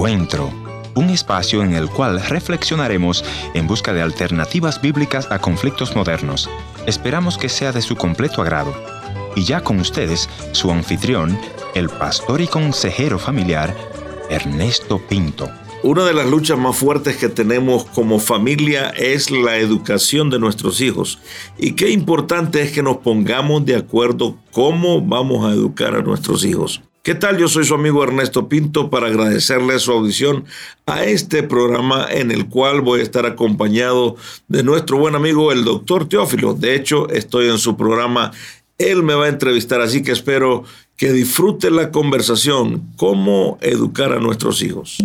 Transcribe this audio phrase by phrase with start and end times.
[0.00, 0.50] Encuentro,
[0.94, 3.22] un espacio en el cual reflexionaremos
[3.52, 6.48] en busca de alternativas bíblicas a conflictos modernos.
[6.86, 8.72] Esperamos que sea de su completo agrado.
[9.36, 11.38] Y ya con ustedes, su anfitrión,
[11.74, 13.76] el pastor y consejero familiar,
[14.30, 15.50] Ernesto Pinto.
[15.82, 20.80] Una de las luchas más fuertes que tenemos como familia es la educación de nuestros
[20.80, 21.18] hijos.
[21.58, 26.42] Y qué importante es que nos pongamos de acuerdo cómo vamos a educar a nuestros
[26.46, 26.80] hijos.
[27.02, 27.38] ¿Qué tal?
[27.38, 30.44] Yo soy su amigo Ernesto Pinto para agradecerle su audición
[30.84, 34.16] a este programa en el cual voy a estar acompañado
[34.48, 36.52] de nuestro buen amigo el doctor Teófilo.
[36.52, 38.32] De hecho, estoy en su programa.
[38.76, 40.64] Él me va a entrevistar, así que espero
[40.98, 42.92] que disfrute la conversación.
[42.96, 44.98] ¿Cómo educar a nuestros hijos?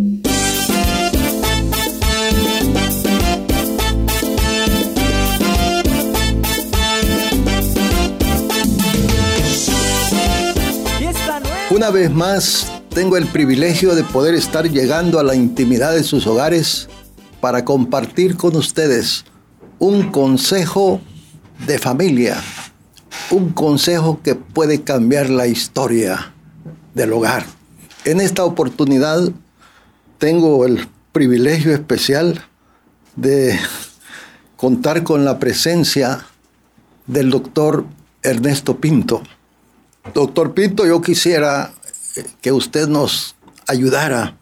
[11.75, 16.25] Una vez más, tengo el privilegio de poder estar llegando a la intimidad de sus
[16.25, 16.87] hogares
[17.41, 19.25] para compartir con ustedes
[19.77, 21.01] un consejo
[21.67, 22.37] de familia,
[23.29, 26.31] un consejo que puede cambiar la historia
[26.93, 27.45] del hogar.
[28.05, 29.29] En esta oportunidad
[30.17, 32.41] tengo el privilegio especial
[33.17, 33.59] de
[34.55, 36.25] contar con la presencia
[37.05, 37.85] del doctor
[38.23, 39.21] Ernesto Pinto
[40.13, 41.73] Doctor Pinto, yo quisiera
[42.15, 43.35] eh, que usted nos
[43.67, 44.37] ayudara.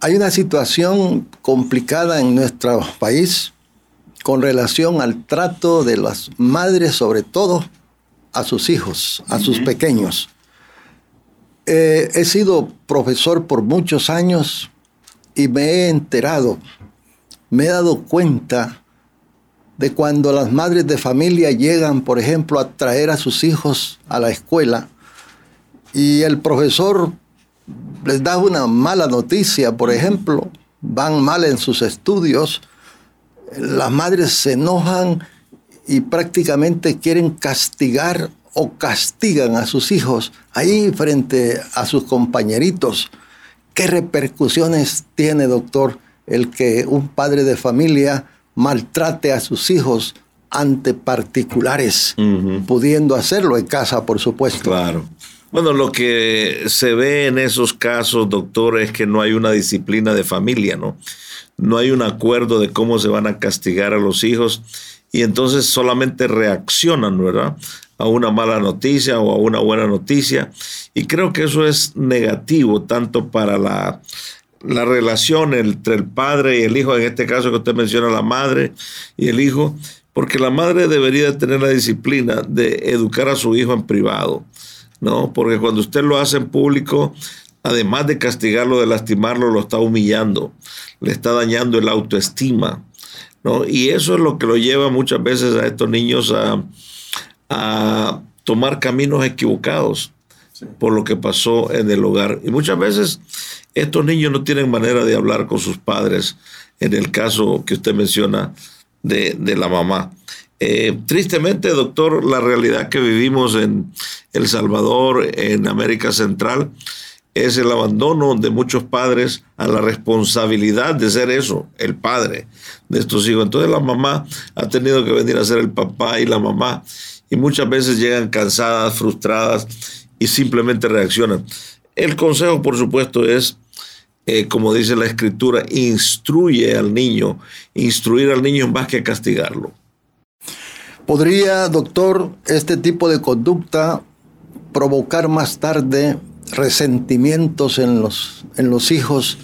[0.00, 3.52] Hay una situación complicada en nuestro país
[4.24, 7.64] con relación al trato de las madres, sobre todo
[8.32, 10.28] a sus hijos, a sus pequeños.
[11.66, 14.70] Eh, he sido profesor por muchos años
[15.34, 16.58] y me he enterado,
[17.50, 18.82] me he dado cuenta
[19.78, 24.18] de cuando las madres de familia llegan, por ejemplo, a traer a sus hijos a
[24.20, 24.88] la escuela
[25.92, 27.12] y el profesor
[28.04, 32.60] les da una mala noticia, por ejemplo, van mal en sus estudios,
[33.56, 35.24] las madres se enojan
[35.86, 43.10] y prácticamente quieren castigar o castigan a sus hijos ahí frente a sus compañeritos.
[43.74, 48.26] ¿Qué repercusiones tiene, doctor, el que un padre de familia
[48.56, 50.16] maltrate a sus hijos
[50.50, 52.16] ante particulares,
[52.66, 54.70] pudiendo hacerlo en casa, por supuesto.
[54.70, 55.04] Claro.
[55.52, 60.12] Bueno, lo que se ve en esos casos, doctor, es que no hay una disciplina
[60.14, 60.96] de familia, ¿no?
[61.56, 64.62] No hay un acuerdo de cómo se van a castigar a los hijos
[65.12, 67.56] y entonces solamente reaccionan, ¿verdad?
[67.98, 70.50] A una mala noticia o a una buena noticia.
[70.94, 74.02] Y creo que eso es negativo tanto para la,
[74.62, 78.22] la relación entre el padre y el hijo, en este caso que usted menciona, la
[78.22, 78.72] madre
[79.16, 79.76] y el hijo,
[80.12, 84.44] porque la madre debería tener la disciplina de educar a su hijo en privado,
[85.00, 85.32] ¿no?
[85.32, 87.14] Porque cuando usted lo hace en público,
[87.62, 90.52] además de castigarlo, de lastimarlo, lo está humillando,
[91.00, 92.82] le está dañando el autoestima,
[93.44, 93.66] ¿no?
[93.66, 96.64] Y eso es lo que lo lleva muchas veces a estos niños a,
[97.50, 100.12] a tomar caminos equivocados
[100.78, 102.40] por lo que pasó en el hogar.
[102.44, 103.20] Y muchas veces
[103.74, 106.36] estos niños no tienen manera de hablar con sus padres,
[106.80, 108.54] en el caso que usted menciona
[109.02, 110.12] de, la mamá.
[110.58, 113.92] Eh, tristemente, doctor, la realidad que vivimos en
[114.32, 116.70] El Salvador, en América Central,
[117.34, 122.48] es el abandono de muchos padres a la responsabilidad de ser eso, el padre
[122.88, 123.44] de estos hijos.
[123.44, 124.24] Entonces la mamá
[124.54, 126.82] ha tenido que venir a ser el papá y la mamá
[127.28, 131.44] y muchas veces llegan cansadas, frustradas y simplemente reaccionan.
[131.94, 133.56] El consejo, por supuesto, es,
[134.26, 137.38] eh, como dice la escritura, instruye al niño.
[137.74, 139.72] Instruir al niño más que castigarlo.
[141.06, 144.02] ¿Podría, doctor, este tipo de conducta
[144.72, 146.18] provocar más tarde
[146.52, 149.38] resentimientos en los, en los hijos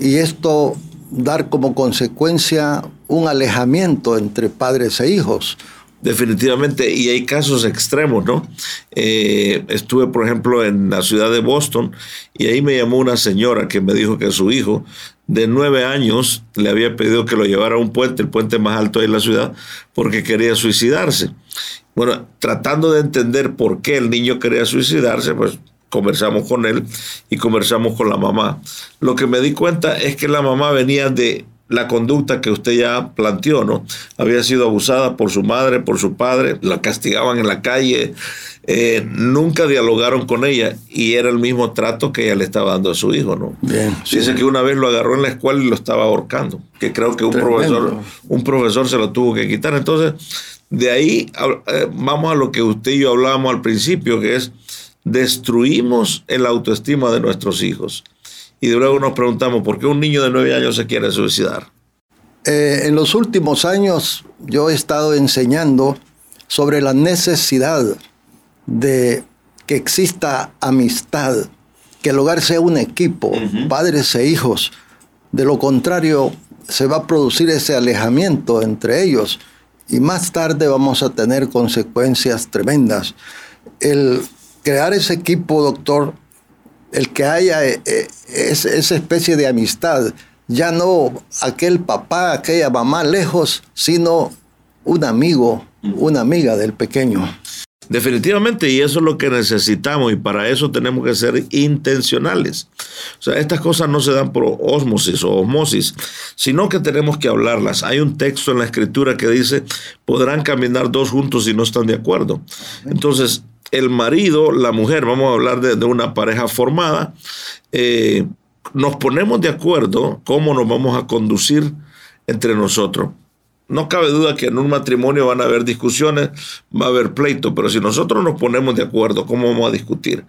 [0.00, 0.76] y esto
[1.10, 5.58] dar como consecuencia un alejamiento entre padres e hijos?
[6.04, 8.46] Definitivamente, y hay casos extremos, ¿no?
[8.94, 11.96] Eh, estuve, por ejemplo, en la ciudad de Boston
[12.36, 14.84] y ahí me llamó una señora que me dijo que su hijo
[15.28, 18.78] de nueve años le había pedido que lo llevara a un puente, el puente más
[18.78, 19.54] alto de la ciudad,
[19.94, 21.30] porque quería suicidarse.
[21.94, 25.58] Bueno, tratando de entender por qué el niño quería suicidarse, pues
[25.88, 26.84] conversamos con él
[27.30, 28.60] y conversamos con la mamá.
[29.00, 32.72] Lo que me di cuenta es que la mamá venía de la conducta que usted
[32.72, 33.84] ya planteó, ¿no?
[34.18, 38.14] Había sido abusada por su madre, por su padre, la castigaban en la calle,
[38.66, 42.90] eh, nunca dialogaron con ella y era el mismo trato que ella le estaba dando
[42.90, 43.56] a su hijo, ¿no?
[43.62, 46.92] Bien, Dice que una vez lo agarró en la escuela y lo estaba ahorcando, que
[46.92, 47.96] creo que un profesor,
[48.28, 49.74] un profesor se lo tuvo que quitar.
[49.74, 50.14] Entonces,
[50.70, 51.30] de ahí
[51.66, 54.52] eh, vamos a lo que usted y yo hablábamos al principio, que es
[55.04, 58.04] destruimos el autoestima de nuestros hijos.
[58.64, 61.70] Y luego nos preguntamos por qué un niño de nueve años se quiere suicidar.
[62.46, 65.98] Eh, en los últimos años yo he estado enseñando
[66.48, 67.84] sobre la necesidad
[68.66, 69.22] de
[69.66, 71.36] que exista amistad,
[72.00, 73.32] que el hogar sea un equipo,
[73.68, 74.72] padres e hijos.
[75.32, 76.32] De lo contrario,
[76.66, 79.40] se va a producir ese alejamiento entre ellos
[79.88, 83.14] y más tarde vamos a tener consecuencias tremendas.
[83.80, 84.22] El
[84.62, 86.14] crear ese equipo, doctor,
[86.94, 90.14] el que haya eh, eh, esa especie de amistad,
[90.46, 91.12] ya no
[91.42, 94.32] aquel papá, aquella mamá lejos, sino
[94.84, 97.28] un amigo, una amiga del pequeño.
[97.88, 102.68] Definitivamente, y eso es lo que necesitamos y para eso tenemos que ser intencionales.
[103.18, 105.94] O sea, estas cosas no se dan por osmosis o osmosis,
[106.34, 107.82] sino que tenemos que hablarlas.
[107.82, 109.64] Hay un texto en la escritura que dice,
[110.06, 112.40] podrán caminar dos juntos si no están de acuerdo.
[112.86, 113.42] Entonces,
[113.74, 117.12] el marido, la mujer, vamos a hablar de, una pareja formada,
[117.72, 118.24] eh,
[118.72, 121.72] nos ponemos de acuerdo cómo nos vamos a conducir
[122.28, 123.10] entre nosotros.
[123.66, 126.30] No cabe duda que en un matrimonio van a haber discusiones,
[126.70, 130.24] va a haber pleito, pero si nosotros nos ponemos de acuerdo, ¿cómo vamos a discutir?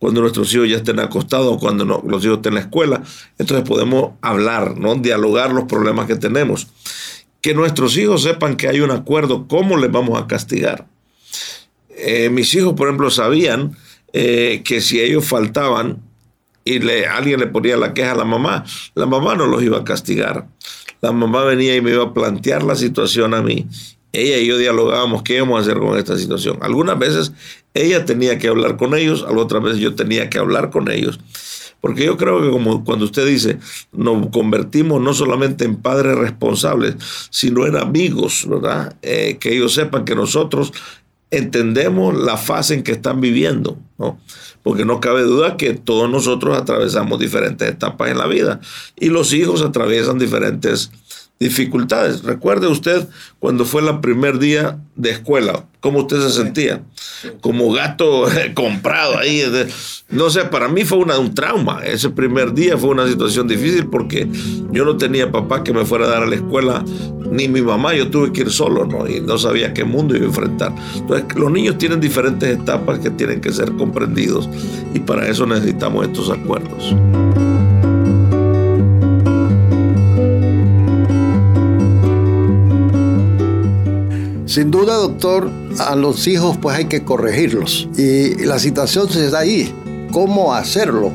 [0.00, 3.02] Cuando nuestros hijos ya estén acostados, cuando los hijos estén en la escuela,
[3.38, 4.96] entonces podemos hablar, ¿no?
[4.96, 6.66] dialogar los problemas que tenemos.
[7.40, 10.86] Que nuestros hijos sepan que hay un acuerdo, cómo les vamos a castigar.
[11.98, 13.76] Eh, mis hijos, por ejemplo, sabían
[14.12, 16.02] eh, que si ellos faltaban
[16.64, 18.64] y le, alguien le ponía la queja a la mamá,
[18.94, 20.46] la mamá no los iba a castigar
[21.00, 23.66] la mamá venía y me iba a plantear la situación a mí.
[24.12, 26.58] Ella y yo dialogábamos qué íbamos a hacer con esta situación.
[26.60, 27.32] Algunas veces
[27.74, 31.20] ella tenía que hablar con ellos, otras veces yo tenía que hablar con ellos.
[31.80, 33.58] Porque yo creo que como cuando usted dice,
[33.92, 36.96] nos convertimos no solamente en padres responsables,
[37.30, 38.96] sino en amigos, ¿verdad?
[39.02, 40.72] Eh, que ellos sepan que nosotros
[41.30, 44.18] entendemos la fase en que están viviendo, ¿no?
[44.62, 48.60] Porque no cabe duda que todos nosotros atravesamos diferentes etapas en la vida
[48.96, 50.90] y los hijos atraviesan diferentes
[51.38, 52.22] dificultades.
[52.22, 53.08] Recuerde usted
[53.38, 56.82] cuando fue el primer día de escuela, ¿cómo usted se sentía?
[57.40, 59.44] Como gato comprado ahí.
[60.10, 61.80] No sé, para mí fue una, un trauma.
[61.84, 64.28] Ese primer día fue una situación difícil porque
[64.72, 66.84] yo no tenía papá que me fuera a dar a la escuela,
[67.30, 69.06] ni mi mamá, yo tuve que ir solo, ¿no?
[69.06, 70.74] Y no sabía qué mundo iba a enfrentar.
[70.96, 74.48] Entonces, los niños tienen diferentes etapas que tienen que ser comprendidos
[74.94, 76.94] y para eso necesitamos estos acuerdos.
[84.48, 87.86] Sin duda, doctor, a los hijos pues hay que corregirlos.
[87.98, 89.70] Y la situación se da ahí.
[90.10, 91.12] ¿Cómo hacerlo?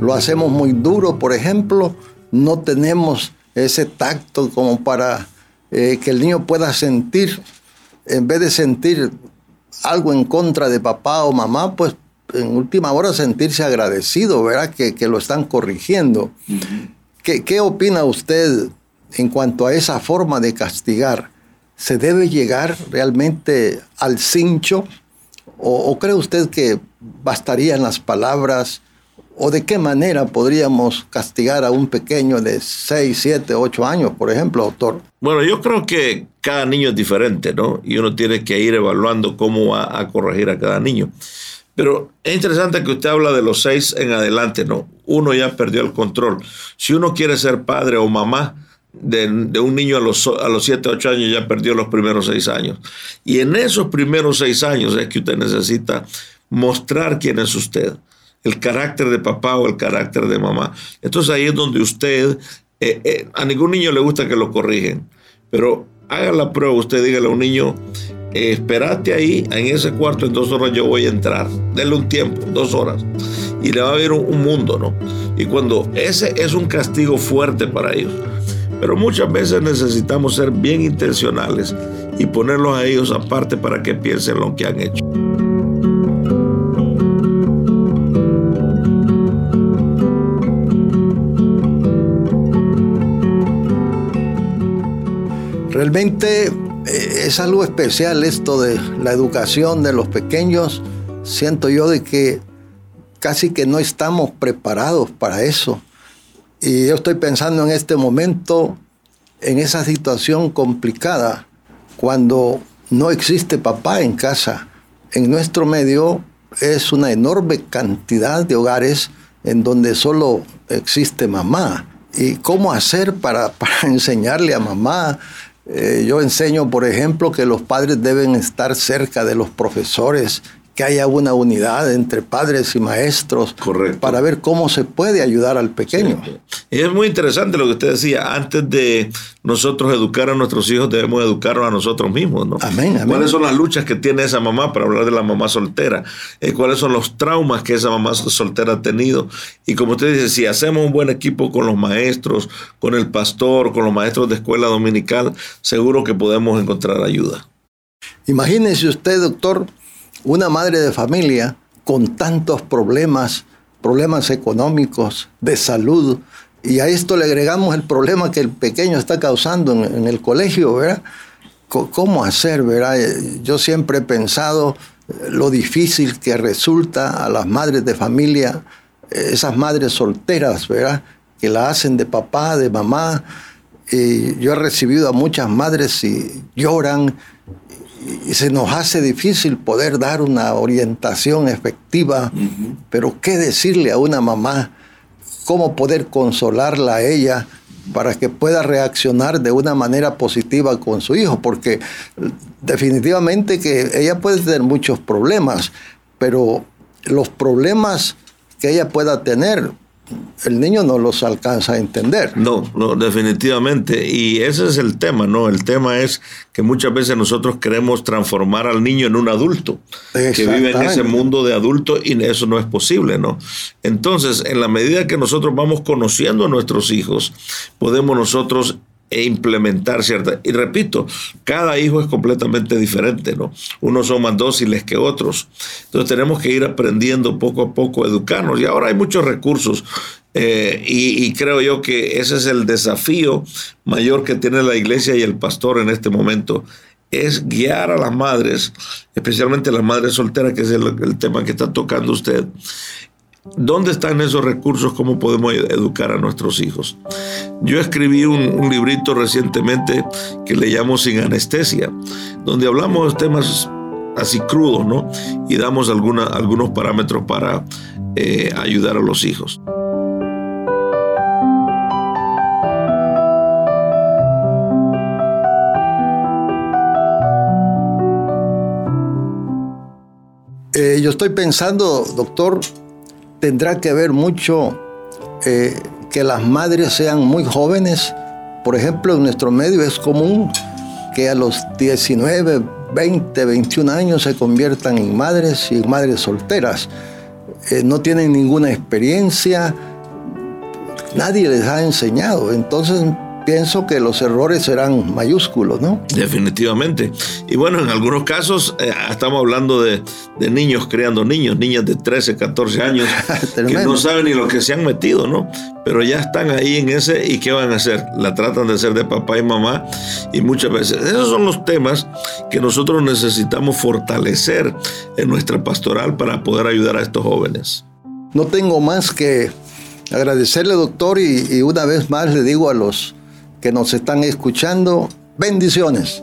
[0.00, 1.96] Lo hacemos muy duro, por ejemplo.
[2.30, 5.26] No tenemos ese tacto como para
[5.72, 7.42] eh, que el niño pueda sentir,
[8.06, 9.10] en vez de sentir
[9.82, 11.96] algo en contra de papá o mamá, pues
[12.32, 14.72] en última hora sentirse agradecido, ¿verdad?
[14.72, 16.30] Que, lo están corrigiendo.
[17.24, 18.68] ¿Qué, ¿Qué opina usted
[19.14, 21.31] en cuanto a esa forma de castigar?
[21.76, 24.84] ¿Se debe llegar realmente al cincho?
[25.58, 28.82] ¿O, cree usted que bastarían las palabras?
[29.36, 34.30] ¿O de qué manera podríamos castigar a un pequeño de 6, 7, 8 años, por
[34.30, 35.00] ejemplo, doctor?
[35.20, 37.80] Bueno, yo creo que cada niño es diferente, ¿no?
[37.84, 41.10] Y uno tiene que ir evaluando cómo va a corregir a cada niño.
[41.74, 44.88] Pero es interesante que usted habla de los 6 en adelante, ¿no?
[45.06, 46.38] Uno ya perdió el control.
[46.76, 48.56] Si uno quiere ser padre o mamá,
[48.92, 49.26] de,
[49.58, 52.78] un niño a los, a los 7, 8 años ya perdió los primeros 6 años.
[53.24, 56.04] Y en esos primeros 6 años es que usted necesita
[56.50, 57.94] mostrar quién es usted,
[58.44, 60.72] el carácter de papá o el carácter de mamá.
[61.00, 62.38] Entonces ahí es donde usted,
[62.80, 65.08] eh, eh, a ningún niño le gusta que lo corrigen,
[65.50, 67.74] pero haga la prueba, usted dígale a un niño,
[68.34, 71.48] eh, espérate ahí, en ese cuarto, en dos horas yo voy a entrar.
[71.74, 73.04] Denle un tiempo, dos horas.
[73.62, 74.94] Y le va a ver un, un mundo, ¿no?
[75.38, 78.12] Y cuando ese es un castigo fuerte para ellos,
[78.82, 81.72] pero muchas veces necesitamos ser bien intencionales
[82.18, 85.04] y ponerlos a ellos aparte para que piensen lo que han hecho.
[95.70, 100.82] Realmente eh, es algo especial esto de la educación de los pequeños.
[101.22, 102.40] Siento yo de que
[103.20, 105.80] casi que no estamos preparados para eso.
[106.64, 108.78] Y yo estoy pensando en este momento,
[109.40, 111.48] en esa situación complicada,
[111.96, 114.68] cuando no existe papá en casa.
[115.10, 116.24] En nuestro medio
[116.60, 119.10] es una enorme cantidad de hogares
[119.42, 121.84] en donde solo existe mamá.
[122.14, 123.52] ¿Y cómo hacer para,
[123.82, 125.18] enseñarle a mamá?
[125.66, 130.84] Eh, yo enseño, por ejemplo, que los padres deben estar cerca de los profesores que
[130.84, 133.54] haya una unidad entre padres y maestros
[134.00, 136.22] para ver cómo se puede ayudar al pequeño.
[136.70, 138.34] es muy interesante lo que usted decía.
[138.34, 139.10] Antes de
[139.42, 142.56] nosotros educar a nuestros hijos, debemos educarnos a nosotros mismos, ¿no?
[142.62, 146.04] Amén, ¿Cuáles son las luchas que tiene esa mamá para hablar de la mamá soltera?
[146.40, 149.28] Eh, ¿Cuáles son los traumas que esa mamá soltera ha tenido?
[149.66, 152.48] Y como usted dice, si hacemos un buen equipo con los maestros,
[152.78, 157.46] con el pastor, con los maestros de escuela dominical, seguro que podemos encontrar ayuda.
[158.26, 159.66] Imagínese usted, doctor,
[160.24, 163.44] una madre de familia con tantos problemas,
[163.80, 166.18] problemas económicos, de salud,
[166.62, 170.74] y a esto le agregamos el problema que el pequeño está causando en, el colegio,
[170.74, 171.02] ¿verdad?
[171.68, 172.96] ¿Cómo hacer, verdad?
[173.42, 174.76] Yo siempre he pensado
[175.28, 178.62] lo difícil que resulta a las madres de familia,
[179.10, 181.02] esas madres solteras, ¿verdad?
[181.40, 183.24] Que la hacen de papá, de mamá.
[183.90, 187.16] Y yo he recibido a muchas madres y lloran
[188.26, 192.32] y se nos hace difícil poder dar una orientación efectiva,
[192.90, 194.72] pero ¿qué decirle a una mamá?
[195.44, 197.46] ¿Cómo poder consolarla a ella
[197.92, 201.40] para que pueda reaccionar de una manera positiva con su hijo?
[201.40, 201.80] Porque
[202.60, 205.72] definitivamente que ella puede tener muchos problemas,
[206.18, 206.64] pero
[207.04, 208.16] los problemas
[208.60, 209.72] que ella pueda tener
[210.44, 212.36] el niño no los alcanza a entender.
[212.36, 214.06] No, no, definitivamente.
[214.06, 215.48] Y ese es el tema, ¿no?
[215.48, 216.20] El tema es
[216.52, 219.78] que muchas veces nosotros queremos transformar al niño en un adulto,
[220.12, 223.38] que vive en ese mundo de adulto y eso no es posible, ¿no?
[223.82, 227.32] Entonces, en la medida que nosotros vamos conociendo a nuestros hijos,
[227.78, 228.78] podemos nosotros
[229.12, 230.38] e implementar ciertas.
[230.42, 231.06] Y repito,
[231.44, 233.52] cada hijo es completamente diferente, ¿no?
[233.80, 235.48] Unos son más dóciles que otros.
[235.84, 238.60] Entonces tenemos que ir aprendiendo poco a poco educarnos.
[238.60, 239.84] Y ahora hay muchos recursos.
[240.34, 243.44] Eh, y, creo yo que ese es el desafío
[243.84, 246.64] mayor que tiene la iglesia y el pastor en este momento,
[247.10, 248.72] es guiar a las madres,
[249.14, 252.46] especialmente las madres solteras, que es el tema que está tocando usted,
[253.44, 254.92] ¿Dónde están esos recursos?
[254.92, 256.96] ¿Cómo podemos educar a nuestros hijos?
[257.62, 260.04] Yo escribí un, librito recientemente
[260.46, 261.90] que le llamo Sin Anestesia,
[262.44, 263.68] donde hablamos de temas
[264.16, 265.10] así crudos, ¿no?
[265.48, 267.64] Y damos algunos parámetros para
[268.14, 269.60] eh, ayudar a los hijos.
[280.74, 282.60] Eh, yo estoy pensando, doctor,
[283.42, 284.78] tendrá que ver mucho
[285.44, 285.74] eh,
[286.12, 288.14] que las madres sean muy jóvenes.
[288.62, 290.48] Por ejemplo, en nuestro medio es común
[291.16, 292.62] que a los 19,
[292.94, 296.88] 20, 21 años se conviertan en madres y madres solteras.
[297.72, 299.74] Eh, no tienen ninguna experiencia,
[301.16, 302.52] nadie les ha enseñado.
[302.52, 303.02] Entonces
[303.44, 306.00] pienso que los errores serán mayúsculos, ¿no?
[306.14, 307.12] Definitivamente.
[307.48, 310.02] Y bueno, en algunos casos eh, estamos hablando de,
[310.50, 313.08] niños creando niños, niñas de 13, 14 años,
[313.54, 315.50] que no saben ni lo que se han metido, ¿no?
[315.84, 318.04] Pero ya están ahí en ese y ¿qué van a hacer?
[318.16, 319.84] La tratan de hacer de papá y mamá
[320.32, 320.98] y muchas veces.
[321.02, 322.06] Esos son los temas
[322.50, 324.74] que nosotros necesitamos fortalecer
[325.16, 327.84] en nuestra pastoral para poder ayudar a estos jóvenes.
[328.32, 329.50] No tengo más que
[330.10, 333.14] agradecerle, doctor, y una vez más le digo a los
[333.62, 336.22] que nos están escuchando, bendiciones.